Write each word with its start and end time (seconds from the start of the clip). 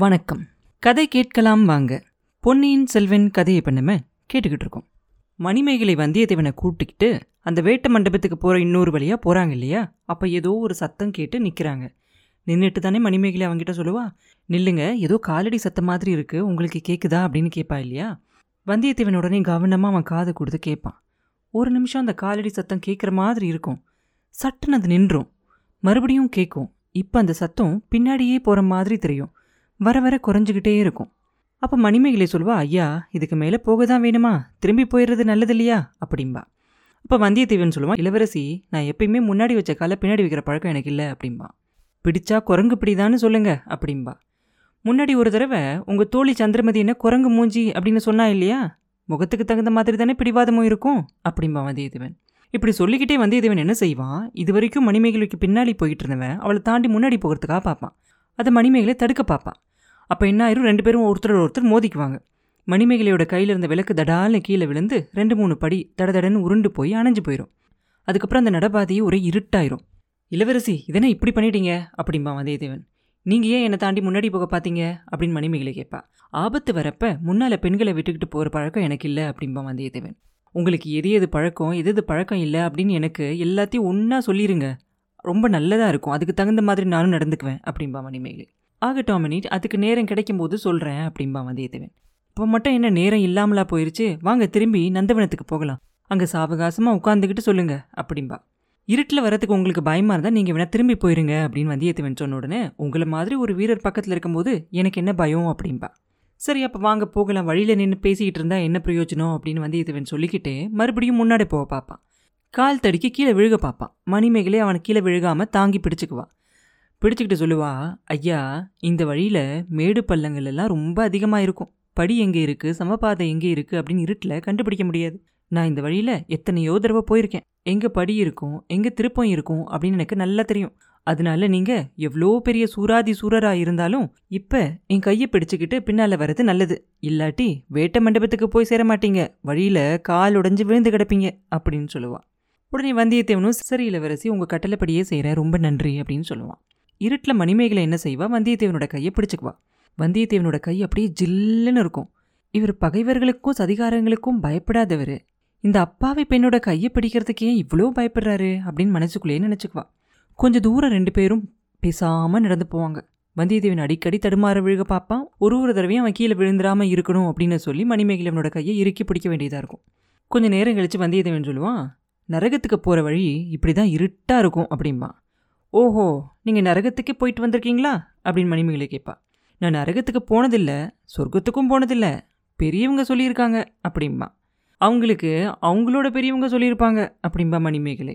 வணக்கம். 0.00 0.48
கதை 0.82 1.08
கேட்கலாம் 1.08 1.64
வாங்க. 1.64 1.92
பொன்னியின் 2.40 2.86
செல்வன் 2.86 3.30
கதையை 3.30 3.62
பண்ணும 3.64 3.90
கேட்டுக்கிட்டு 4.30 4.64
இருக்கோம். 4.64 4.84
மணிமேகலை 5.36 5.94
வந்தியத்தேவனை 5.94 6.52
கூப்பிட்டுக்கிட்டு 6.60 7.20
அந்த 7.40 7.62
வேட்ட 7.62 7.88
மண்டபத்துக்கு 7.88 8.36
போகிற 8.38 8.60
இன்னொரு 8.60 8.90
வழியாக 8.90 9.18
போகிறாங்க 9.24 9.50
இல்லையா? 9.50 9.94
அப்போ 10.04 10.28
ஏதோ 10.28 10.50
ஒரு 10.52 10.74
சத்தம் 10.74 11.10
கேட்டு 11.10 11.38
நிற்கிறாங்க 11.38 11.94
நின்றுட்டு 12.46 12.78
தானே 12.78 12.98
மணிமேகலை 12.98 13.46
அவங்ககிட்ட 13.46 13.74
சொல்லுவா? 13.80 14.04
நில்லுங்க 14.48 14.96
ஏதோ 14.96 15.18
காலடி 15.18 15.58
சத்தம் 15.58 15.84
மாதிரி 15.84 16.12
இருக்குது 16.14 16.40
உங்களுக்கு 16.40 16.82
கேட்குதா 16.88 17.22
அப்படின்னு 17.26 17.50
கேட்பா 17.56 17.78
இல்லையா? 17.78 18.20
வந்தியத்தேவன் 18.66 19.16
உடனே 19.16 19.40
கவனமாக 19.40 19.92
அவன் 19.92 20.02
காதை 20.02 20.32
கொடுத்து 20.32 20.58
கேட்பான் 20.58 20.98
ஒரு 21.50 21.70
நிமிஷம் 21.70 22.00
அந்த 22.00 22.14
காலடி 22.14 22.48
சத்தம் 22.48 22.84
கேட்குற 22.86 23.12
மாதிரி 23.12 23.46
இருக்கும். 23.46 23.82
சட்டுன்னு 24.42 24.78
அது 24.80 24.86
நின்றும். 24.86 25.32
மறுபடியும் 25.78 26.28
கேட்கும் 26.28 26.74
இப்போ 26.90 27.18
அந்த 27.18 27.32
சத்தம் 27.32 27.86
பின்னாடியே 27.90 28.38
போகிற 28.38 28.62
மாதிரி 28.62 28.98
தெரியும். 28.98 29.32
வர 29.80 30.00
வர 30.00 30.20
குறைஞ்சிக்கிட்டே 30.26 30.72
இருக்கும். 30.76 31.10
அப்போ 31.62 31.76
மணிமேகலை 31.76 32.26
சொல்வா 32.32 32.54
ஐயா 32.64 32.86
இதுக்கு 33.10 33.36
மேலே 33.36 33.58
போக 33.58 33.86
தான் 33.86 34.02
வேணுமா? 34.02 34.32
திரும்பி 34.58 34.84
போயிடுறது 34.92 35.24
நல்லது 35.24 35.52
இல்லையா 35.52 35.94
அப்படிம்பா. 36.04 36.42
அப்போ 37.02 37.16
வந்தியத்தேவன் 37.24 37.74
சொல்லுவான் 37.74 38.00
இளவரசி 38.02 38.42
நான் 38.70 38.82
எப்பயுமே 38.82 39.20
முன்னாடி 39.28 39.54
வச்ச 39.54 39.74
காலை 39.74 39.96
பின்னாடி 40.00 40.22
வைக்கிற 40.24 40.40
பழக்கம் 40.40 40.70
எனக்கு 40.70 40.90
இல்லை 40.90 41.06
அப்படிம்பா. 41.06 41.46
பிடிச்சா 42.04 42.42
குரங்கு 42.42 42.78
பிடிதான்னு 42.82 43.14
சொல்லுங்க 43.14 43.50
அப்படிம்பா. 43.68 44.14
முன்னாடி 44.84 45.14
ஒரு 45.16 45.30
தடவை 45.30 45.62
உங்கள் 45.84 46.08
தோழி 46.08 46.32
சந்திரமதி 46.32 46.78
என்ன 46.78 46.94
குரங்கு 46.94 47.28
மூஞ்சி 47.28 47.72
அப்படின்னு 47.72 47.96
சொன்னா 47.96 48.26
இல்லையா? 48.26 48.78
முகத்துக்கு 49.04 49.44
தகுந்த 49.44 49.70
மாதிரி 49.70 49.96
தானே 49.96 50.14
பிடிவாதமும் 50.18 50.68
இருக்கும் 50.70 51.00
அப்படிம்பா 51.28 51.60
வந்தியத்தேவன். 51.68 52.14
இப்படி 52.50 52.72
சொல்லிக்கிட்டே 52.72 53.16
வந்தியத்தேவன் 53.18 53.62
என்ன 53.64 53.74
செய்வான்? 53.74 54.30
இது 54.32 54.52
வரைக்கும் 54.52 54.86
மணிமேகலைக்கு 54.88 55.38
பின்னாடி 55.46 55.72
போயிட்டு 55.76 56.04
இருந்தவன் 56.04 56.36
அவளை 56.38 56.60
தாண்டி 56.62 56.88
முன்னாடி 56.88 57.16
போகிறதுக்காக 57.24 57.60
பார்ப்பான். 57.60 57.96
அதை 58.34 58.52
மணிமேகலை 58.52 58.94
தடுக்க 58.94 59.22
பார்ப்பான். 59.22 59.58
அப்போ 60.12 60.26
என்ன 60.26 60.42
ஆயிரும்? 60.46 60.68
ரெண்டு 60.70 60.82
பேரும் 60.82 61.06
ஒருத்தர் 61.08 61.34
ஒருத்தர் 61.42 61.70
மோதிக்குவாங்க. 61.72 62.16
மணிமேகலையோட 62.66 63.26
கையில் 63.26 63.48
இருந்த 63.48 63.66
விளக்கு 63.66 63.94
தடால்னு 63.94 64.38
கீழே 64.46 64.66
விழுந்து 64.66 65.08
ரெண்டு 65.12 65.36
மூணு 65.36 65.56
படி 65.56 65.78
தட 65.98 66.10
தடன்னு 66.16 66.44
உருண்டு 66.46 66.70
போய் 66.70 66.92
அணைஞ்சு 66.92 67.22
போயிடும் 67.28 67.50
அதுக்கப்புறம் 68.08 68.44
அந்த 68.44 68.52
நடபாதையே 68.56 69.02
ஒரே 69.02 69.18
இருட்டாயிரும். 69.28 69.82
இளவரசி 70.32 70.74
இதென்ன 70.86 71.08
இப்படி 71.08 71.32
பண்ணிட்டீங்க? 71.32 71.72
அப்படிம்பா 72.00 72.32
வந்தியத்தேவன். 72.38 72.82
நீங்கள் 73.22 73.50
ஏன் 73.50 73.62
என்னை 73.62 73.78
தாண்டி 73.78 74.00
முன்னாடி 74.00 74.28
போக 74.30 74.44
பார்த்தீங்க 74.52 74.82
அப்படின்னு 75.12 75.36
மணிமேகலை 75.38 75.72
கேட்பா. 75.78 76.00
ஆபத்து 76.30 76.72
வரப்ப 76.72 77.20
முன்னால் 77.20 77.58
பெண்களை 77.58 77.92
விட்டுக்கிட்டு 77.92 78.28
போகிற 78.30 78.50
பழக்கம் 78.50 78.82
எனக்கு 78.82 79.08
இல்லை 79.08 79.24
அப்படிம்பா 79.24 79.62
வந்தியத்தேவன். 79.70 80.16
உங்களுக்கு 80.54 80.88
எது 80.90 81.10
எது 81.10 81.28
பழக்கம் 81.28 81.70
எது 81.70 81.90
எது 81.90 82.04
பழக்கம் 82.04 82.38
இல்லை 82.38 82.60
அப்படின்னு 82.60 82.94
எனக்கு 83.00 83.24
எல்லாத்தையும் 83.46 83.88
ஒன்றா 83.90 84.18
சொல்லிடுங்க 84.26 84.68
ரொம்ப 85.30 85.48
நல்லதாக 85.48 85.88
இருக்கும். 85.88 86.12
அதுக்கு 86.12 86.34
தகுந்த 86.34 86.62
மாதிரி 86.62 86.86
நானும் 86.86 87.12
நடந்துக்குவேன் 87.12 87.60
அப்படிம்பா 87.70 88.02
மணிமேகலை. 88.02 88.48
ஆகட்டும் 88.82 89.22
மினிட் 89.24 89.46
அதுக்கு 89.54 89.78
நேரம் 89.84 90.08
கிடைக்கும்போது 90.10 90.56
சொல்கிறேன் 90.64 91.02
அப்படிம்பா 91.08 91.40
வந்தியத்தேவன். 91.48 91.92
இப்போ 92.30 92.46
மட்டும் 92.52 92.74
என்ன 92.78 92.88
நேரம் 92.98 93.22
இல்லாமலா 93.28 93.64
போயிருச்சு? 93.72 94.06
வாங்க 94.26 94.46
திரும்பி 94.46 94.82
நந்தவனத்துக்கு 94.96 95.46
போகலாம். 95.52 95.80
அங்கே 96.10 96.26
சாவகாசமாக 96.32 96.98
உட்காந்துக்கிட்டு 96.98 97.44
சொல்லுங்க 97.48 97.74
அப்படிம்பா. 98.00 98.36
இருட்டில் 98.88 99.24
வரதுக்கு 99.24 99.56
உங்களுக்கு 99.56 99.82
பயமாக 99.88 100.14
இருந்தால் 100.16 100.36
நீங்கள் 100.36 100.54
வேணால் 100.54 100.70
திரும்பி 100.74 100.94
போயிருங்க 101.02 101.34
அப்படின்னு 101.46 101.72
வந்தியத்தேவன் 101.74 102.18
சொன்ன 102.20 102.36
உடனே 102.36 102.60
உங்களை 102.84 103.06
மாதிரி 103.14 103.34
ஒரு 103.44 103.52
வீரர் 103.58 103.82
பக்கத்தில் 103.86 104.14
இருக்கும்போது 104.14 104.52
எனக்கு 104.80 105.00
என்ன 105.02 105.12
பயம் 105.22 105.48
அப்படிம்பா. 105.52 105.88
சரி 106.40 106.60
அப்போ 106.66 106.78
வாங்க 106.86 107.04
போகலாம். 107.16 107.48
வழியில் 107.50 107.78
நின்று 107.80 107.98
பேசிக்கிட்டு 108.06 108.40
இருந்தால் 108.40 108.64
என்ன 108.68 108.78
பிரயோஜனம் 108.86 109.34
அப்படின்னு 109.36 109.64
வந்தியத்தேவன் 109.64 110.10
சொல்லிக்கிட்டே 110.12 110.54
மறுபடியும் 110.80 111.20
முன்னாடி 111.22 111.46
போக 111.54 111.64
பார்ப்பான். 111.74 112.00
கால் 112.54 112.82
தடிக்கு 112.84 113.08
கீழே 113.16 113.32
விழுக 113.38 113.56
பார்ப்பான். 113.66 113.92
மணிமேகலை 114.14 114.60
அவனை 114.66 114.80
கீழே 114.80 115.00
விழுகாமல் 115.06 115.50
தாங்கி 115.56 115.80
பிடிச்சிக்குவான். 115.86 116.30
பிடிச்சிக்கிட்டு 117.02 117.40
சொல்லுவா 117.40 117.72
ஐயா 118.12 118.38
இந்த 118.88 119.02
வழியில் 119.08 119.44
மேடு 119.78 120.00
பள்ளங்கள் 120.10 120.48
எல்லாம் 120.50 120.70
ரொம்ப 120.72 120.98
அதிகமாக 121.08 121.44
இருக்கும். 121.46 121.68
படி 121.98 122.14
எங்கே 122.24 122.40
இருக்குது 122.46 122.76
சமபாதை 122.78 123.24
எங்கே 123.34 123.48
இருக்குது 123.54 123.78
அப்படின்னு 123.80 124.04
இருட்டில் 124.06 124.40
கண்டுபிடிக்க 124.46 124.84
முடியாது. 124.88 125.16
நான் 125.50 125.68
இந்த 125.70 125.80
வழியில் 125.86 126.14
எத்தனையோ 126.36 126.72
தடவை 126.84 127.02
போயிருக்கேன். 127.10 127.44
எங்கே 127.72 127.88
படி 127.98 128.14
இருக்கும்? 128.22 128.56
எங்கே 128.76 128.90
திருப்பம் 128.98 129.30
இருக்கும்? 129.34 129.62
அப்படின்னு 129.72 129.98
எனக்கு 129.98 130.16
நல்லா 130.22 130.42
தெரியும். 130.50 130.72
அதனால 131.06 131.48
நீங்கள் 131.54 131.84
எவ்வளோ 132.06 132.30
பெரிய 132.46 132.64
சூராதி 132.74 133.12
சூரராக 133.20 133.62
இருந்தாலும் 133.64 134.06
இப்போ 134.38 134.60
என் 134.94 135.04
கையை 135.06 135.28
பிடிச்சிக்கிட்டு 135.34 135.78
பின்னால் 135.88 136.20
வர்றது 136.22 136.44
நல்லது. 136.50 136.78
இல்லாட்டி 137.10 137.48
வேட்ட 137.76 138.00
மண்டபத்துக்கு 138.06 138.48
போய் 138.54 138.70
சேர 138.70 138.84
மாட்டீங்க. 138.90 139.22
வழியில் 139.50 139.84
கால் 140.10 140.38
உடைஞ்சு 140.40 140.66
விழுந்து 140.70 140.92
கிடப்பீங்க 140.96 141.28
அப்படின்னு 141.56 141.90
சொல்லுவான் 141.96 142.26
உடனே 142.72 142.90
வந்தியத்தேவனும் 143.00 143.56
சிசரி 143.58 143.86
இளவரசி 143.92 144.26
உங்கள் 144.34 144.50
கட்டளைப்படியே 144.54 145.04
செய்கிறேன் 145.10 145.38
ரொம்ப 145.42 145.56
நன்றி 145.66 145.92
அப்படின்னு 146.02 146.28
சொல்லுவான் 146.32 146.60
இருட்டில் 146.98 147.34
மணிமேகலை 147.34 147.82
என்ன 147.82 147.96
செய்வா? 148.02 148.30
வந்தியத்தேவனோட 148.36 148.86
கையை 148.86 149.12
பிடிச்சிக்குவா. 149.14 149.52
வந்தியத்தேவனோட 149.98 150.60
கை 150.60 150.82
அப்படியே 150.82 151.12
ஜில்லுன்னு 151.20 151.78
இருக்கும். 151.78 152.10
இவர் 152.50 152.76
பகைவர்களுக்கும் 152.80 153.56
சதிகாரங்களுக்கும் 153.58 154.40
பயப்படாதவர். 154.42 155.18
இந்த 155.60 155.80
அப்பாவி 155.80 156.26
பெண்ணோட 156.28 156.60
கையை 156.60 156.90
பிடிக்கிறதுக்கு 156.94 157.40
ஏன் 157.40 157.66
இவ்வளோ 157.66 157.86
பயப்படுறாரு? 157.96 158.50
அப்படின்னு 158.68 158.90
மனசுக்குள்ளேயே 158.90 159.38
நினச்சிக்குவா. 159.38 159.86
கொஞ்சம் 160.34 160.60
தூரம் 160.60 160.90
ரெண்டு 160.90 161.10
பேரும் 161.10 161.54
பேசாமல் 161.80 162.40
நடந்து 162.40 162.66
போவாங்க. 162.70 162.98
வந்தியத்தேவன் 163.36 163.80
அடிக்கடி 163.80 164.18
தடுமாற 164.18 164.58
விழுக 164.62 164.80
பார்ப்பான். 164.80 165.28
ஒரு 165.38 165.60
ஒரு 165.60 165.74
தடவையும் 165.74 166.02
அவன் 166.02 166.12
கீழே 166.12 166.32
விழுந்துடாமல் 166.32 166.92
இருக்கணும் 166.94 167.32
அப்படின்னு 167.32 167.54
சொல்லி 167.54 167.84
மணிமேகலவனோட 167.84 168.50
கையை 168.50 168.78
இறுக்கி 168.78 169.04
பிடிக்க 169.04 169.28
வேண்டியதாக 169.28 169.66
இருக்கும். 169.66 169.84
கொஞ்சம் 170.26 170.50
நேரம் 170.50 170.74
கழித்து 170.74 170.98
வந்தியத்தேவன் 170.98 171.48
சொல்லுவான் 171.48 171.86
நரகத்துக்கு 172.28 172.76
போகிற 172.76 173.02
வழி 173.02 173.46
இப்படி 173.50 173.72
தான் 173.72 173.86
இருட்டாக 173.86 174.40
இருக்கும் 174.40 174.66
அப்படிம்பா. 174.76 175.10
ஓஹோ 175.70 176.04
நீங்கள் 176.42 176.66
நரகத்துக்கே 176.68 177.14
போயிட்டு 177.18 177.46
வந்திருக்கீங்களா? 177.46 177.90
அப்படின்னு 178.24 178.52
மணிமேகலை 178.52 178.86
கேட்பா 178.90 179.14
நான் 179.60 179.74
நரகத்துக்கு 179.74 180.20
போனதில்லை 180.30 180.76
சொர்க்கத்துக்கும் 181.16 181.68
போனதில்லை 181.70 182.12
பெரியவங்க 182.60 183.02
சொல்லியிருக்காங்க 183.02 183.58
அப்படிம்பா. 183.88 184.26
அவங்களுக்கு 184.80 185.30
அவங்களோட 185.62 186.06
பெரியவங்க 186.10 186.58
சொல்லியிருப்பாங்க 186.58 187.00
அப்படிம்பா 187.26 187.58
மணிமேகலை. 187.60 188.14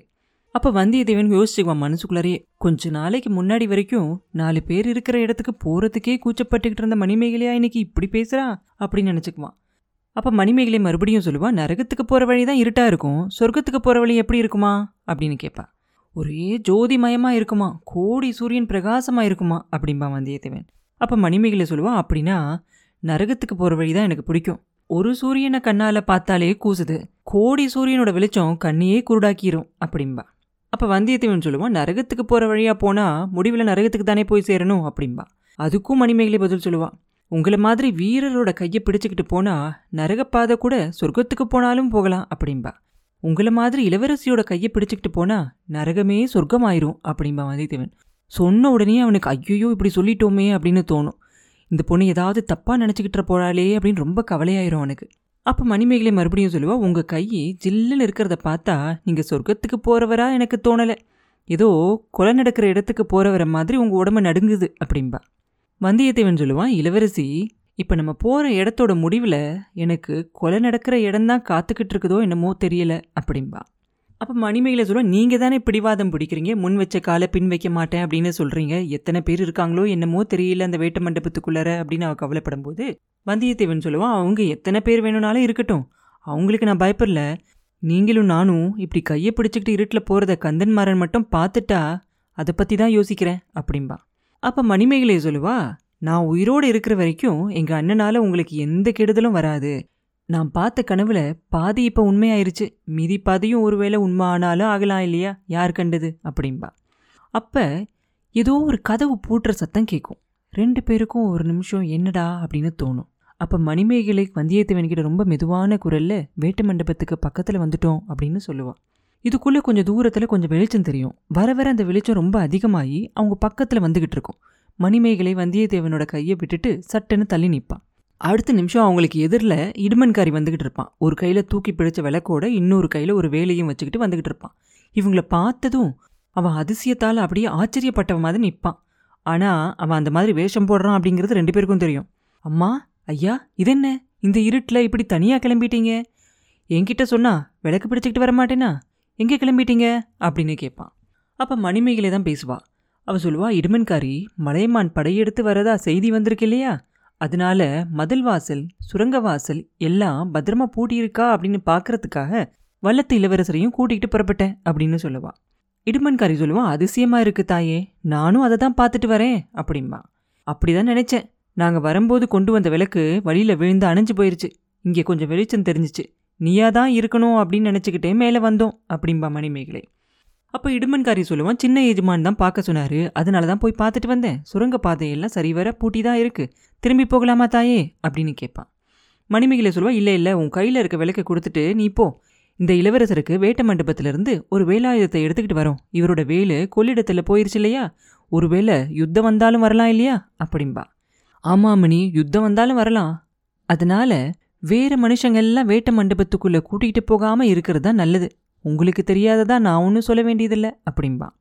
அப்போ 0.51 0.69
வந்தியத்தேவன் 0.71 1.31
யோசிச்சுக்குவான் 1.35 1.81
மனசுக்குள்ளாரே 1.83 2.33
கொஞ்ச 2.57 2.89
நாளைக்கு 2.89 3.29
முன்னாடி 3.29 3.67
வரைக்கும் 3.67 4.09
நாலு 4.31 4.63
பேர் 4.63 4.87
இருக்கிற 4.87 5.19
இடத்துக்கு 5.19 5.53
போகிறதுக்கே 5.63 6.15
கூச்சப்பட்டுக்கிட்டு 6.25 6.83
இருந்த 6.83 6.97
மணிமேகலையா 7.05 7.53
இன்னைக்கு 7.59 7.79
இப்படி 7.79 8.09
பேசுகிறா 8.11 8.45
அப்படின்னு 8.79 9.13
நினச்சிக்குவான். 9.13 9.55
அப்போ 10.11 10.31
மணிமேகலை 10.31 10.79
மறுபடியும் 10.79 11.25
சொல்லுவாள் 11.25 11.57
நரகத்துக்கு 11.61 12.05
போகிற 12.05 12.25
வழி 12.25 12.45
தான் 12.45 12.55
இருட்டாக 12.55 12.87
இருக்கும் 12.87 13.21
சொர்க்கத்துக்கு 13.39 13.81
போகிற 13.81 13.99
வழி 13.99 14.15
எப்படி 14.15 14.39
இருக்குமா? 14.39 14.95
அப்படின்னு 15.07 15.37
கேட்பா 15.43 15.65
ஒரே 16.15 16.61
ஜோதிமயமாக 16.69 17.37
இருக்குமா? 17.39 17.79
கோடி 17.83 18.31
சூரியன் 18.31 18.65
பிரகாசமாக 18.65 19.25
இருக்குமா? 19.25 19.67
அப்படிம்பா 19.75 20.07
வந்தியத்தேவன். 20.15 20.65
அப்போ 20.97 21.15
மணிமேகலை 21.15 21.65
சொல்லுவா 21.69 21.93
அப்படின்னா 22.01 22.57
நரகத்துக்கு 23.03 23.55
போகிற 23.57 23.75
வழி 23.75 23.93
தான் 23.93 24.03
எனக்கு 24.03 24.23
பிடிக்கும். 24.23 24.59
ஒரு 24.87 25.15
சூரியனை 25.15 25.59
கண்ணால் 25.59 26.03
பார்த்தாலே 26.03 26.57
கூசுது. 26.65 27.03
கோடி 27.23 27.69
சூரியனோட 27.75 28.13
வெளிச்சம் 28.13 28.57
கண்ணையே 28.57 29.03
குருடாக்கிரும் 29.09 29.67
அப்படிம்பா. 29.85 30.23
அப்போ 30.69 30.99
வந்தியத்தேவன் 30.99 31.45
சொல்லுவான் 31.47 31.75
நரகத்துக்கு 31.79 32.25
போகிற 32.27 32.47
வழியாக 32.47 32.77
போனால் 32.77 33.27
முடிவில் 33.29 33.67
நரகத்துக்கு 33.67 34.03
தானே 34.03 34.23
போய் 34.23 34.47
சேரணும்? 34.47 34.85
அப்படிம்பா. 34.89 35.25
அதுக்கும் 35.59 36.01
மணிமேகலை 36.03 36.37
பதில் 36.37 36.65
சொல்லுவான் 36.67 36.95
உங்களை 37.27 37.57
மாதிரி 37.57 37.91
வீரரோட 37.91 38.53
கையை 38.53 38.83
பிடிச்சிக்கிட்டு 38.85 39.25
போனால் 39.27 39.73
நரகப்பாதை 39.95 40.55
கூட 40.55 40.89
சொர்க்கத்துக்கு 41.01 41.45
போனாலும் 41.49 41.89
போகலாம் 41.89 42.27
அப்படிம்பா. 42.35 42.71
உங்களை 43.23 43.51
மாதிரி 43.51 43.81
இளவரசியோட 43.87 44.41
கையை 44.43 44.69
பிடிச்சிக்கிட்டு 44.73 45.11
போனா 45.11 45.37
நரகமே 45.71 46.17
சொர்க்கமாயிரும் 46.33 46.97
அப்படிம்பா 47.09 47.43
வந்தியத்தேவன் 47.49 47.91
சொன்ன 48.31 48.71
உடனே 48.71 48.95
அவனுக்கு 48.99 49.29
ஐயோ 49.29 49.67
இப்படி 49.69 49.89
சொல்லிட்டோமே 49.95 50.45
அப்படின்னு 50.55 50.81
தோணும். 50.91 51.17
இந்த 51.71 51.83
பொண்ணு 51.83 52.05
ஏதாவது 52.05 52.39
தப்பாக 52.51 52.77
நினச்சிக்கிட்டு 52.81 53.25
போறாளே 53.29 53.65
அப்படின்னு 53.77 54.03
ரொம்ப 54.05 54.23
கவலையாயிரும் 54.31 54.81
அவனுக்கு. 54.81 55.05
அப்போ 55.45 55.63
மணிமேகலை 55.63 56.11
மறுபடியும் 56.11 56.53
சொல்லுவா 56.55 56.75
உங்கள் 56.85 57.05
கை 57.05 57.23
ஜில்லுன்னு 57.63 58.05
இருக்கிறத 58.07 58.35
பார்த்தா 58.43 58.75
நீங்கள் 59.03 59.27
சொர்க்கத்துக்கு 59.29 59.77
போகிறவரா 59.87 60.27
எனக்கு 60.37 60.57
தோணலை. 60.67 60.95
ஏதோ 61.49 61.69
கொலை 62.11 62.33
நடக்கிற 62.33 62.67
இடத்துக்கு 62.67 63.05
போகிறவர 63.13 63.45
மாதிரி 63.47 63.77
உங்கள் 63.77 63.99
உடம்பு 64.01 64.21
நடுங்குது 64.21 64.69
அப்படிம்பா. 64.83 65.19
வந்தியத்தேவன் 65.81 66.41
சொல்லுவான் 66.41 66.73
இளவரசி 66.79 67.27
இப்போ 67.79 67.93
நம்ம 67.95 68.11
போகிற 68.13 68.49
இடத்தோட 68.59 68.93
முடிவில் 68.95 69.39
எனக்கு 69.83 70.13
கொலை 70.31 70.57
நடக்கிற 70.59 70.95
இடம்தான் 70.99 71.45
காத்துக்கிட்டு 71.49 71.93
இருக்குதோ 71.93 72.17
என்னமோ 72.21 72.49
தெரியல 72.63 72.93
அப்படிம்பா. 73.19 73.61
அப்போ 74.17 74.33
மணிமேகலை 74.33 74.83
சொல்ல 74.85 75.01
நீங்கள் 75.13 75.41
தானே 75.43 75.57
பிடிவாதம் 75.59 76.11
பிடிக்கிறீங்க 76.13 76.51
முன் 76.55 76.75
வச்ச 76.75 76.99
காலை 76.99 77.27
பின் 77.27 77.47
வைக்க 77.47 77.69
மாட்டேன் 77.69 78.03
அப்படின்னு 78.05 78.31
சொல்கிறீங்க 78.37 78.75
எத்தனை 78.87 79.21
பேர் 79.21 79.41
இருக்காங்களோ 79.45 79.83
என்னமோ 79.89 80.19
தெரியல 80.33 80.67
அந்த 80.67 80.77
வேட்ட 80.83 81.01
மண்டபத்துக்குள்ளார 81.05 81.69
அப்படின்னு 81.81 82.07
அவள் 82.09 82.21
கவலைப்படும் 82.21 82.61
போது 82.61 82.85
வந்தியத்தேவன் 83.25 83.83
சொல்லுவான் 83.87 84.15
அவங்க 84.19 84.41
எத்தனை 84.55 84.79
பேர் 84.81 85.01
வேணும்னாலும் 85.01 85.41
இருக்கட்டும். 85.41 85.83
அவங்களுக்கு 86.27 86.65
நான் 86.65 86.83
பயப்படல. 86.85 87.21
நீங்களும் 87.83 88.25
நானும் 88.25 88.67
இப்படி 88.77 89.01
கையை 89.01 89.31
பிடிச்சிக்கிட்டு 89.37 89.75
இருட்டில் 89.77 90.07
போகிறத 90.09 90.33
கந்தன்மாரன் 90.45 91.01
மட்டும் 91.03 91.29
பார்த்துட்டா 91.35 91.81
அதை 92.37 92.51
பற்றி 92.55 92.75
தான் 92.75 92.93
யோசிக்கிறேன் 92.97 93.39
அப்படிம்பா. 93.59 93.97
அப்போ 94.43 94.61
மணிமேகலை 94.63 95.17
சொல்லுவா 95.25 95.55
நான் 96.03 96.23
உயிரோடு 96.23 96.67
இருக்கிற 96.67 96.93
வரைக்கும் 96.95 97.41
எங்கள் 97.47 97.79
அண்ணனால் 97.81 98.17
உங்களுக்கு 98.17 98.55
எந்த 98.57 98.87
கெடுதலும் 98.99 99.35
வராது. 99.37 99.73
நான் 100.29 100.49
பார்த்த 100.51 100.83
கனவுல 100.87 101.19
பாதி 101.49 101.83
இப்போ 101.83 102.01
உண்மையாயிருச்சு. 102.11 102.65
மீதி 102.97 103.17
பாதியும் 103.19 103.61
ஒருவேளை 103.61 103.97
உண்மை 103.99 104.25
ஆனாலும் 104.25 104.67
ஆகலாம் 104.67 104.99
இல்லையா? 104.99 105.31
யார் 105.45 105.71
கண்டது? 105.71 106.09
அப்படின்பா 106.23 106.69
அப்போ 107.33 107.63
ஏதோ 108.35 108.53
ஒரு 108.63 108.77
கதவு 108.81 109.15
பூட்டுற 109.27 109.51
சத்தம் 109.51 109.85
கேட்கும் 109.85 110.19
ரெண்டு 110.53 110.83
பேருக்கும் 110.83 111.29
ஒரு 111.29 111.43
நிமிஷம் 111.43 111.85
என்னடா 111.95 112.25
அப்படின்னு 112.43 112.71
தோணும். 112.83 113.09
அப்போ 113.41 113.57
மணிமேகலை 113.57 114.23
வந்தியத்தேவன் 114.35 114.89
கிட்ட 114.91 115.01
ரொம்ப 115.01 115.23
மெதுவான 115.23 115.77
குரலில் 115.77 116.19
வேட்டு 116.33 116.63
மண்டபத்துக்கு 116.63 117.15
பக்கத்தில் 117.19 117.59
வந்துட்டோம் 117.59 118.01
அப்படின்னு 118.11 118.39
சொல்லுவாள் 118.47 118.79
இதுக்குள்ளே 119.25 119.59
கொஞ்சம் 119.61 119.87
தூரத்தில் 119.89 120.25
கொஞ்சம் 120.25 120.49
வெளிச்சம் 120.49 120.81
தெரியும். 120.81 121.13
வர 121.27 121.49
வர 121.53 121.69
அந்த 121.69 121.83
வெளிச்சம் 121.83 122.15
ரொம்ப 122.15 122.35
அதிகமாகி 122.39 122.99
அவங்க 123.13 123.35
பக்கத்தில் 123.35 123.81
வந்துக்கிட்டு 123.81 124.17
இருக்கும். 124.17 124.39
மணிமேகலை 124.79 125.35
வந்தியத்தேவனோட 125.35 126.05
கையை 126.05 126.35
விட்டுட்டு 126.39 126.79
சட்டுன்னு 126.93 127.25
தள்ளி 127.25 127.47
நிற்பான். 127.47 127.83
அடுத்த 128.17 128.53
நிமிஷம் 128.53 128.83
அவங்களுக்கு 128.83 129.19
எதிரில் 129.19 129.57
இடுமன்காரி 129.85 130.31
வந்துகிட்டு 130.37 130.65
இருப்பான். 130.65 130.95
ஒரு 130.97 131.15
கையில் 131.15 131.45
தூக்கி 131.45 131.71
பிடிச்ச 131.71 131.99
விளக்கோட 132.01 132.45
இன்னொரு 132.45 132.87
கையில் 132.87 133.11
ஒரு 133.11 133.29
வேலையும் 133.29 133.65
வச்சுக்கிட்டு 133.65 134.07
வந்துகிட்டு 134.07 134.31
இருப்பான். 134.31 134.55
இவங்களை 134.95 135.21
பார்த்ததும் 135.21 135.99
அவன் 136.29 136.53
அதிசயத்தால் 136.53 137.15
அப்படியே 137.15 137.47
ஆச்சரியப்பட்டவன் 137.47 138.19
மாதிரி 138.19 138.41
நிற்பான். 138.47 138.77
ஆனால் 139.21 139.73
அவன் 139.77 139.97
அந்த 139.97 140.11
மாதிரி 140.11 140.33
வேஷம் 140.33 140.67
போடுறான் 140.67 140.95
அப்படிங்கிறது 140.97 141.39
ரெண்டு 141.39 141.51
பேருக்கும் 141.51 141.77
தெரியும். 141.77 142.07
அம்மா 142.39 142.89
ஐயா 143.05 143.49
இதென்ன? 143.55 143.87
இந்த 144.19 144.39
இருட்டில் 144.39 144.81
இப்படி 144.81 145.03
தனியாக 145.03 145.47
கிளம்பிட்டீங்க? 145.47 146.01
என்கிட்ட 146.69 147.03
சொன்னா 147.03 147.53
விளக்கு 147.61 147.87
பிடிச்சிக்கிட்டு 147.89 148.23
வர 148.25 148.31
மாட்டேனா 148.31 148.69
எங்கே 149.15 149.35
கிளம்பிட்டீங்க? 149.35 149.87
அப்படின்னு 150.19 150.53
கேட்பான். 150.53 150.91
அப்போ 151.35 151.55
மணிமேகலை 151.55 152.09
தான் 152.09 152.23
பேசுவாள் 152.23 152.63
அவ 153.03 153.17
சொல்லுவா 153.17 153.47
இடுமன்காரி 153.53 154.25
மலையமான் 154.35 154.91
படையெடுத்து 154.91 155.43
வரதா 155.43 155.73
செய்தி 155.75 156.11
வந்திருக்கு 156.11 156.45
இல்லையா? 156.45 156.85
அதனால 157.17 157.87
மதில் 157.91 158.21
வாசல் 158.21 158.67
சுரங்க 158.79 159.19
வாசல் 159.19 159.69
எல்லாம் 159.77 160.33
பத்திரமா 160.33 160.65
பூட்டியிருக்கா 160.75 161.25
அப்படின்னு 161.33 161.59
பார்க்கறதுக்காக 161.65 162.51
வல்லத்து 162.83 163.13
இளவரசரையும் 163.13 163.75
கூட்டிகிட்டு 163.77 164.07
புறப்பட்டேன் 164.11 164.53
அப்படின்னு 164.69 164.97
சொல்லுவா. 165.03 165.31
இடுமன்காரி 165.85 166.35
சொல்லுவா 166.39 166.63
அதிசயமா 166.65 167.19
இருக்கு 167.19 167.45
தாயே 167.45 167.93
நானும் 168.01 168.41
அதை 168.41 168.57
தான் 168.57 168.75
பார்த்துட்டு 168.81 169.09
வரேன் 169.09 169.37
அப்படிம்பா. 169.53 169.99
அப்படிதான் 170.47 170.89
நினைச்சேன். 170.91 171.25
நாங்க 171.53 171.79
வரும்போது 171.79 172.27
கொண்டு 172.27 172.51
வந்த 172.51 172.69
விளக்கு 172.69 173.21
வழியில 173.23 173.55
விழுந்து 173.55 173.87
அணைஞ்சு 173.87 174.13
போயிருச்சு. 174.15 174.49
இங்கே 174.81 175.01
கொஞ்சம் 175.01 175.27
வெளிச்சம் 175.27 175.61
தெரிஞ்சிச்சு. 175.61 176.03
நீயா 176.35 176.69
தான் 176.69 176.91
இருக்கணும் 176.91 177.37
அப்படின்னு 177.41 177.69
நினச்சிக்கிட்டே 177.71 178.15
மேலே 178.15 178.39
வந்தோம் 178.39 178.71
அப்படிம்பா 178.93 179.29
மணிமேகலை. 179.29 179.83
அப்போ 180.53 180.67
இடுமன்காரி 180.71 181.21
சொல்லுவான் 181.29 181.59
சின்ன 181.61 181.83
எஜமான் 181.91 182.25
தான் 182.27 182.37
பார்க்க 182.41 182.61
சொன்னாரு. 182.61 182.99
அதனால 183.13 183.45
தான் 183.45 183.57
போய் 183.57 183.79
பார்த்துட்டு 183.81 184.07
வந்தேன். 184.07 184.37
சுரங்க 184.43 184.77
பாதையெல்லாம் 184.77 185.33
சரிவர 185.35 185.71
பூட்டி 185.71 186.01
தான் 186.01 186.15
இருக்கு. 186.15 186.43
திரும்பி 186.83 187.05
போகலாமா 187.05 187.45
தாயே? 187.47 187.79
அப்படின்னு 188.07 188.33
கேட்பான். 188.33 188.67
மணிமேகலை 189.29 189.71
சொல்லுவா 189.75 189.93
இல்லை 189.99 190.13
இல்லை 190.13 190.33
உன் 190.33 190.49
கையில் 190.49 190.75
இருக்க 190.75 190.97
விளக்கை 190.97 191.23
கொடுத்துட்டு 191.29 191.63
நீ 191.75 191.89
போ. 191.89 192.05
இந்த 192.59 192.71
இளவரசருக்கு 192.73 193.35
வேட்ட 193.37 193.61
மண்டபத்திலிருந்து 193.63 194.33
ஒரு 194.49 194.63
வேலாயுதத்தை 194.65 195.21
எடுத்துக்கிட்டு 195.25 195.59
வரோம். 195.61 195.79
இவரோட 195.91 196.21
வேலு 196.25 196.57
கொள்ளிடத்தில் 196.75 197.27
போயிருச்சு 197.29 197.59
இல்லையா? 197.61 197.83
ஒருவேளை 198.31 198.75
யுத்தம் 198.89 199.23
வந்தாலும் 199.23 199.61
வரலாம் 199.61 199.87
இல்லையா? 199.87 200.15
அப்படிம்பா 200.43 200.83
ஆமாம் 201.43 201.79
மணி 201.79 201.99
யுத்தம் 202.13 202.41
வந்தாலும் 202.41 202.75
வரலாம். 202.75 203.11
அதனால 203.69 204.11
வேறு 204.59 204.95
மனுஷங்க 205.07 205.39
எல்லாம் 205.45 205.67
வேட்ட 205.67 205.91
மண்டபத்துக்குள்ளே 205.91 206.59
கூட்டிகிட்டு 206.69 207.01
போகாமல் 207.05 207.47
இருக்கிறது 207.47 207.85
தான் 207.87 208.01
நல்லது. 208.01 208.27
உங்களுக்கு 208.65 209.03
தெரியாததா 209.07 209.55
நான் 209.59 209.83
ஒன்றும் 209.83 210.07
சொல்ல 210.09 210.21
வேண்டியதில்லை 210.23 210.71
அப்படிம்பான் 210.89 211.33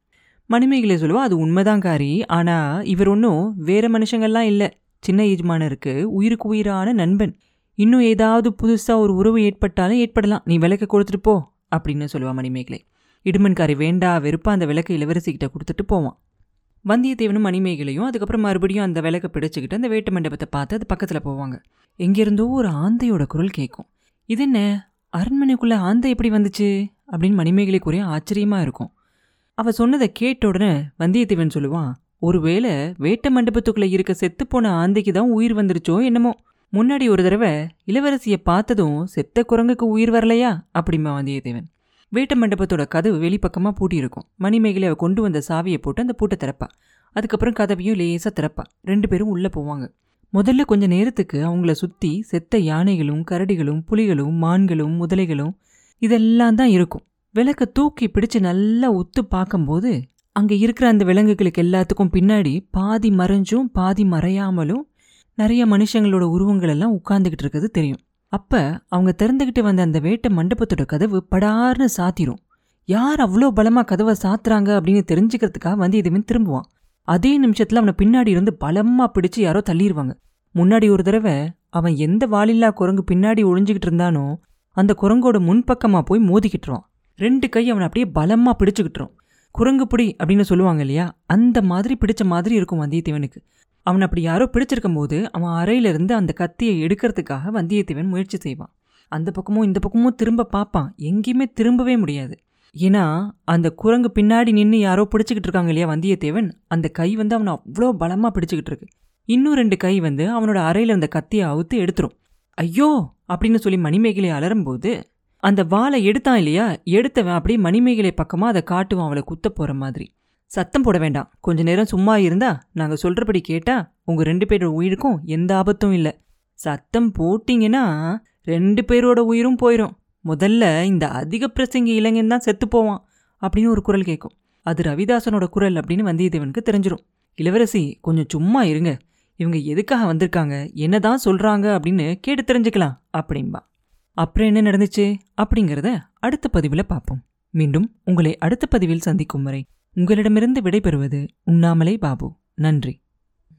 மணிமேகலை 0.51 0.97
சொல்லுவா 0.97 1.21
அது 1.27 1.35
உண்மைதான் 1.37 1.81
காரி. 1.81 2.25
ஆனால் 2.27 2.85
இவர் 2.85 3.09
ஒன்றும் 3.09 3.43
வேறு 3.69 3.89
மனுஷங்கள்லாம் 3.99 4.49
இல்லை. 4.53 4.69
சின்ன 5.03 5.21
எஜமானருக்கு 5.25 5.93
உயிருக்கு 6.17 6.47
உயிரான 6.49 6.93
நண்பன். 6.93 7.33
இன்னும் 7.79 8.01
ஏதாவது 8.01 8.49
புதுசாக 8.63 8.99
ஒரு 8.99 9.13
உறவு 9.15 9.39
ஏற்பட்டாலும் 9.43 9.97
ஏற்படலாம். 9.97 10.43
நீ 10.45 10.59
விளக்க 10.59 10.85
கொடுத்துட்டு 10.87 11.23
போ 11.23 11.35
அப்படின்னு 11.77 12.13
சொல்லுவா 12.13 12.33
மணிமேகலை. 12.33 12.81
இடுமன்காரி 13.27 13.75
வேண்டா 13.77 14.11
வெறுப்பா 14.19 14.51
அந்த 14.51 14.67
விளக்கை 14.67 14.93
இளவரசிக்கிட்ட 14.99 15.49
கொடுத்துட்டு 15.55 15.85
போவான். 15.87 16.17
வந்தியத்தேவனும் 16.85 17.47
மணிமேகலையும் 17.49 18.07
அதுக்கப்புறம் 18.07 18.45
மறுபடியும் 18.47 18.85
அந்த 18.85 19.01
விளக்கை 19.01 19.29
பிடிச்சிக்கிட்டு 19.33 19.79
அந்த 19.81 19.89
வேட்டு 19.89 20.13
மண்டபத்தை 20.13 20.47
பார்த்து 20.51 20.77
அது 20.77 20.87
பக்கத்தில் 20.87 21.25
போவாங்க. 21.25 21.57
எங்கேருந்தோ 21.99 22.45
ஒரு 22.51 22.69
ஆந்தையோட 22.85 23.25
குரல் 23.27 23.57
கேட்கும் 23.59 23.89
இது 24.29 24.43
என்ன? 24.43 24.59
அரண்மனைக்குள்ளே 25.13 25.77
ஆந்தை 25.89 26.11
எப்படி 26.11 26.31
வந்துச்சு? 26.31 26.69
அப்படின்னு 27.13 27.35
மணிமேகலை 27.35 27.79
கூறிய 27.79 28.05
ஆச்சரியமா 28.05 28.61
இருக்கும். 28.61 28.91
அவ 29.59 29.73
சொன்னதை 29.73 30.13
கேட்ட 30.13 30.47
உடனே 30.47 30.73
வந்தியத்தேவன் 30.99 31.55
சொல்லுவான் 31.55 31.93
ஒருவேளை 32.19 32.71
வேட்ட 33.05 33.27
மண்டபத்துக்குள்ள 33.37 33.87
இருக்க 33.89 34.13
செத்துப்போன 34.13 34.67
ஆந்தைக்கு 34.83 35.13
தான் 35.13 35.31
உயிர் 35.31 35.57
வந்துருச்சோ 35.57 36.05
என்னமோ? 36.05 36.33
முன்னாடி 36.73 37.09
ஒரு 37.09 37.23
தடவை 37.23 37.51
இளவரசியை 37.87 38.37
பார்த்ததும் 38.43 39.07
செத்த 39.07 39.45
குரங்குக்கு 39.49 39.87
உயிர் 39.95 40.13
வரலையா? 40.13 40.51
அப்படிமா 40.79 41.11
வந்தியத்தேவன். 41.19 41.67
வேட்ட 42.13 42.35
மண்டபத்தோட 42.35 42.89
கதவு 42.89 43.17
வெளிப்பக்கமாக 43.23 43.75
பூட்டியிருக்கும். 43.81 44.27
மணிமேகலை 44.37 44.89
அவ 44.89 44.97
கொண்டு 44.97 45.23
வந்த 45.23 45.43
சாவியை 45.49 45.79
போட்டு 45.79 46.01
அந்த 46.01 46.13
பூட்டை 46.13 46.37
திறப்பா. 46.41 46.69
அதுக்கப்புறம் 47.17 47.55
கதவையும் 47.55 47.95
லேசாக 47.95 48.33
திறப்பா. 48.39 48.65
ரெண்டு 48.83 49.09
பேரும் 49.09 49.29
உள்ளே 49.29 49.49
போவாங்க. 49.57 49.85
முதல்ல 50.33 50.65
கொஞ்ச 50.65 50.87
நேரத்துக்கு 50.87 51.39
அவங்கள 51.47 51.73
சுற்றி 51.73 52.23
செத்த 52.23 52.59
யானைகளும் 52.59 53.25
கரடிகளும் 53.31 53.81
புலிகளும் 53.91 54.37
மான்களும் 54.43 54.95
முதலைகளும் 55.03 55.53
இதெல்லாம் 56.03 56.59
தான் 56.61 56.73
இருக்கும். 56.77 57.05
விளக்க 57.35 57.65
தூக்கி 57.77 58.07
பிடிச்சு 58.09 58.39
நல்லா 58.41 58.89
ஒத்து 59.01 59.21
பார்க்கும்போது 59.35 59.91
அங்கே 60.37 60.57
இருக்கிற 60.59 60.85
அந்த 60.89 61.05
விலங்குகளுக்கு 61.05 61.63
எல்லாத்துக்கும் 61.63 62.13
பின்னாடி 62.17 62.53
பாதி 62.77 63.11
மறைஞ்சும் 63.21 63.67
பாதி 63.79 64.05
மறையாமலும் 64.05 64.85
நிறைய 65.39 65.63
மனுஷங்களோட 65.67 66.25
உருவங்கள் 66.35 66.73
எல்லாம் 66.75 66.95
உட்கார்ந்துகிட்டு 66.99 67.45
இருக்கிறது 67.45 67.69
தெரியும். 67.71 68.01
அப்போ 68.33 68.61
அவங்க 68.89 69.11
திறந்துகிட்டு 69.23 69.63
வந்த 69.63 69.81
அந்த 69.83 69.99
வேட்டை 69.99 70.29
மண்டபத்தோட 70.37 70.85
கதவு 70.93 71.19
படார்னு 71.33 71.89
சாத்திரும். 71.97 72.41
யார் 72.89 73.21
அவ்வளோ 73.21 73.49
பலமா 73.59 73.83
கதவை 73.85 74.15
சாத்துறாங்க 74.23 74.71
அப்படின்னு 74.79 75.03
தெரிஞ்சுக்கிறதுக்காக 75.11 75.75
வந்து 75.75 75.83
வந்தியத்தேவன் 75.85 76.29
திரும்புவான். 76.31 76.67
அதே 77.09 77.33
நிமிஷத்தில் 77.39 77.81
அவனை 77.81 77.95
பின்னாடி 78.01 78.31
இருந்து 78.31 78.53
பலமாக 78.65 79.09
பிடிச்சு 79.15 79.41
யாரோ 79.43 79.61
தள்ளிடுவாங்க 79.69 80.13
முன்னாடி 80.55 80.87
ஒரு 80.91 81.03
தடவை 81.03 81.35
அவன் 81.79 81.95
எந்த 81.97 82.27
வாலில்லா 82.27 82.69
குரங்கு 82.71 83.03
பின்னாடி 83.11 83.43
ஒழிஞ்சிக்கிட்டு 83.51 83.89
இருந்தானோ 83.89 84.25
அந்த 84.77 84.97
குரங்கோட 85.03 85.41
முன்பக்கமாக 85.41 86.03
போய் 86.03 86.27
மோதிக்கிட்டுருவான் 86.29 86.87
ரெண்டு 87.19 87.49
கை 87.49 87.71
அவனை 87.71 87.87
அப்படியே 87.87 88.13
பலமாக 88.13 88.55
பிடிச்சிக்கிட்டுரும். 88.61 89.11
குரங்கு 89.51 89.87
பிடி 89.87 90.17
அப்படின்னு 90.19 90.41
சொல்லுவாங்க 90.41 90.81
இல்லையா? 90.81 91.07
அந்த 91.27 91.63
மாதிரி 91.63 91.95
பிடிச்ச 92.01 92.25
மாதிரி 92.25 92.55
இருக்கும் 92.55 92.81
வந்தியத்தேவனுக்கு. 92.83 93.41
அவன் 93.87 94.01
அப்படி 94.01 94.23
யாரோ 94.23 94.45
பிடிச்சிருக்கும் 94.53 94.95
போது 94.95 95.33
அவன் 95.33 95.53
அறையிலிருந்து 95.53 96.15
அந்த 96.15 96.33
கத்தியை 96.33 96.75
எடுக்கிறதுக்காக 96.85 97.53
வந்தியத்தேவன் 97.55 98.09
முயற்சி 98.09 98.39
செய்வான். 98.39 98.73
அந்த 99.09 99.31
பக்கமும் 99.31 99.63
இந்த 99.63 99.79
பக்கமும் 99.79 100.15
திரும்ப 100.15 100.45
பார்ப்பான். 100.45 100.95
எங்கேயுமே 100.99 101.47
திரும்பவே 101.61 101.99
முடியாது. 101.99 102.35
ஏன்னா 102.75 103.05
அந்த 103.45 103.71
குரங்கு 103.71 104.11
பின்னாடி 104.15 104.53
நின்று 104.53 104.79
யாரோ 104.79 105.09
பிடிச்சிக்கிட்டு 105.11 105.49
இருக்காங்க 105.49 105.73
இல்லையா 105.73 105.89
வந்தியத்தேவன்? 105.89 106.49
அந்த 106.67 106.89
கை 106.89 107.17
வந்து 107.17 107.35
அவனை 107.35 107.53
அவ்வளோ 107.53 107.91
பலமாக 107.93 108.41
பிடிச்சிக்கிட்டு 108.41 108.73
இருக்கு. 108.73 108.87
இன்னும் 109.25 109.55
ரெண்டு 109.55 109.77
கை 109.77 110.01
வந்து 110.01 110.25
அவனோட 110.37 110.57
அறையில் 110.57 110.91
அந்த 110.91 111.07
கத்தியை 111.07 111.47
அவுத்து 111.47 111.75
எடுத்துரும். 111.75 112.17
ஐயோ! 112.59 112.89
அப்படின்னு 113.29 113.55
சொல்லி 113.55 113.79
மணிமேகலை 113.79 114.31
அலறும்போது 114.31 114.91
அந்த 115.43 115.61
வாளை 115.65 116.05
எடுத்தான் 116.05 116.37
இல்லையா? 116.37 116.65
எடுத்தவன் 116.91 117.35
அப்படியே 117.35 117.59
மணிமேகலை 117.59 118.13
பக்கமாக 118.13 118.51
அதை 118.53 118.63
காட்டுவான் 118.71 119.05
அவளை 119.05 119.23
குத்த 119.23 119.49
போகிற 119.49 119.75
மாதிரி. 119.75 120.07
சத்தம் 120.51 120.83
போட 120.83 120.99
வேண்டாம். 120.99 121.31
கொஞ்ச 121.41 121.63
நேரம் 121.63 121.85
சும்மா 121.85 122.17
இருந்தா 122.17 122.51
நாங்கள் 122.73 122.97
சொல்கிறபடி 122.97 123.41
கேட்டால் 123.41 123.93
உங்கள் 124.05 124.25
ரெண்டு 124.25 124.47
பேரோட 124.47 124.71
உயிருக்கும் 124.73 125.23
எந்த 125.27 125.57
ஆபத்தும் 125.57 125.93
இல்லை. 125.93 126.13
சத்தம் 126.59 127.13
போட்டிங்கன்னா 127.19 127.85
ரெண்டு 128.43 128.83
பேரோட 128.83 129.21
உயிரும் 129.21 129.59
போயிடும் 129.63 129.95
முதல்ல 130.25 130.85
இந்த 130.85 131.09
அதிக 131.09 131.49
பிரசங்கி 131.57 131.93
இளைஞன் 131.95 132.29
தான் 132.29 132.41
செத்து 132.41 132.69
போவான் 132.69 133.01
அப்படின்னு 133.43 133.67
ஒரு 133.67 133.83
குரல் 133.83 134.03
கேட்கும் 134.03 134.35
அது 134.67 134.83
ரவிதாசனோட 134.83 135.45
குரல் 135.49 135.75
அப்படின்னு 135.75 136.05
வந்தியத்தேவனுக்கு 136.05 136.63
தெரிஞ்சிடும் 136.71 137.03
இளவரசி 137.39 137.99
கொஞ்சம் 138.01 138.29
சும்மா 138.29 138.63
இருங்க. 138.63 138.91
இவங்க 139.37 139.59
எதுக்காக 139.59 140.15
வந்திருக்காங்க? 140.15 140.73
என்னதான் 140.73 141.21
சொல்றாங்க 141.25 141.79
அப்படின்னு 141.79 142.15
கேட்டு 142.15 142.55
தெரிஞ்சுக்கலாம் 142.55 142.99
அப்படின்பா. 143.19 143.61
அப்புறம் 144.13 144.55
என்ன 144.55 144.71
நடந்துச்சு? 144.71 145.15
அப்படிங்கிறத 145.43 145.99
அடுத்த 146.15 146.49
பதிவில் 146.49 146.87
பார்ப்போம். 146.87 147.23
மீண்டும் 147.51 147.97
உங்களை 148.05 148.39
அடுத்த 148.39 148.67
பதிவில் 148.67 148.99
சந்திக்கும் 148.99 149.43
வரை 149.43 149.67
உங்களிடமிருந்து 149.95 150.61
விடைபெறுவது 150.61 151.29
உண்ணாமலே 151.43 151.99
பாபு. 151.99 152.37
நன்றி. 152.55 153.02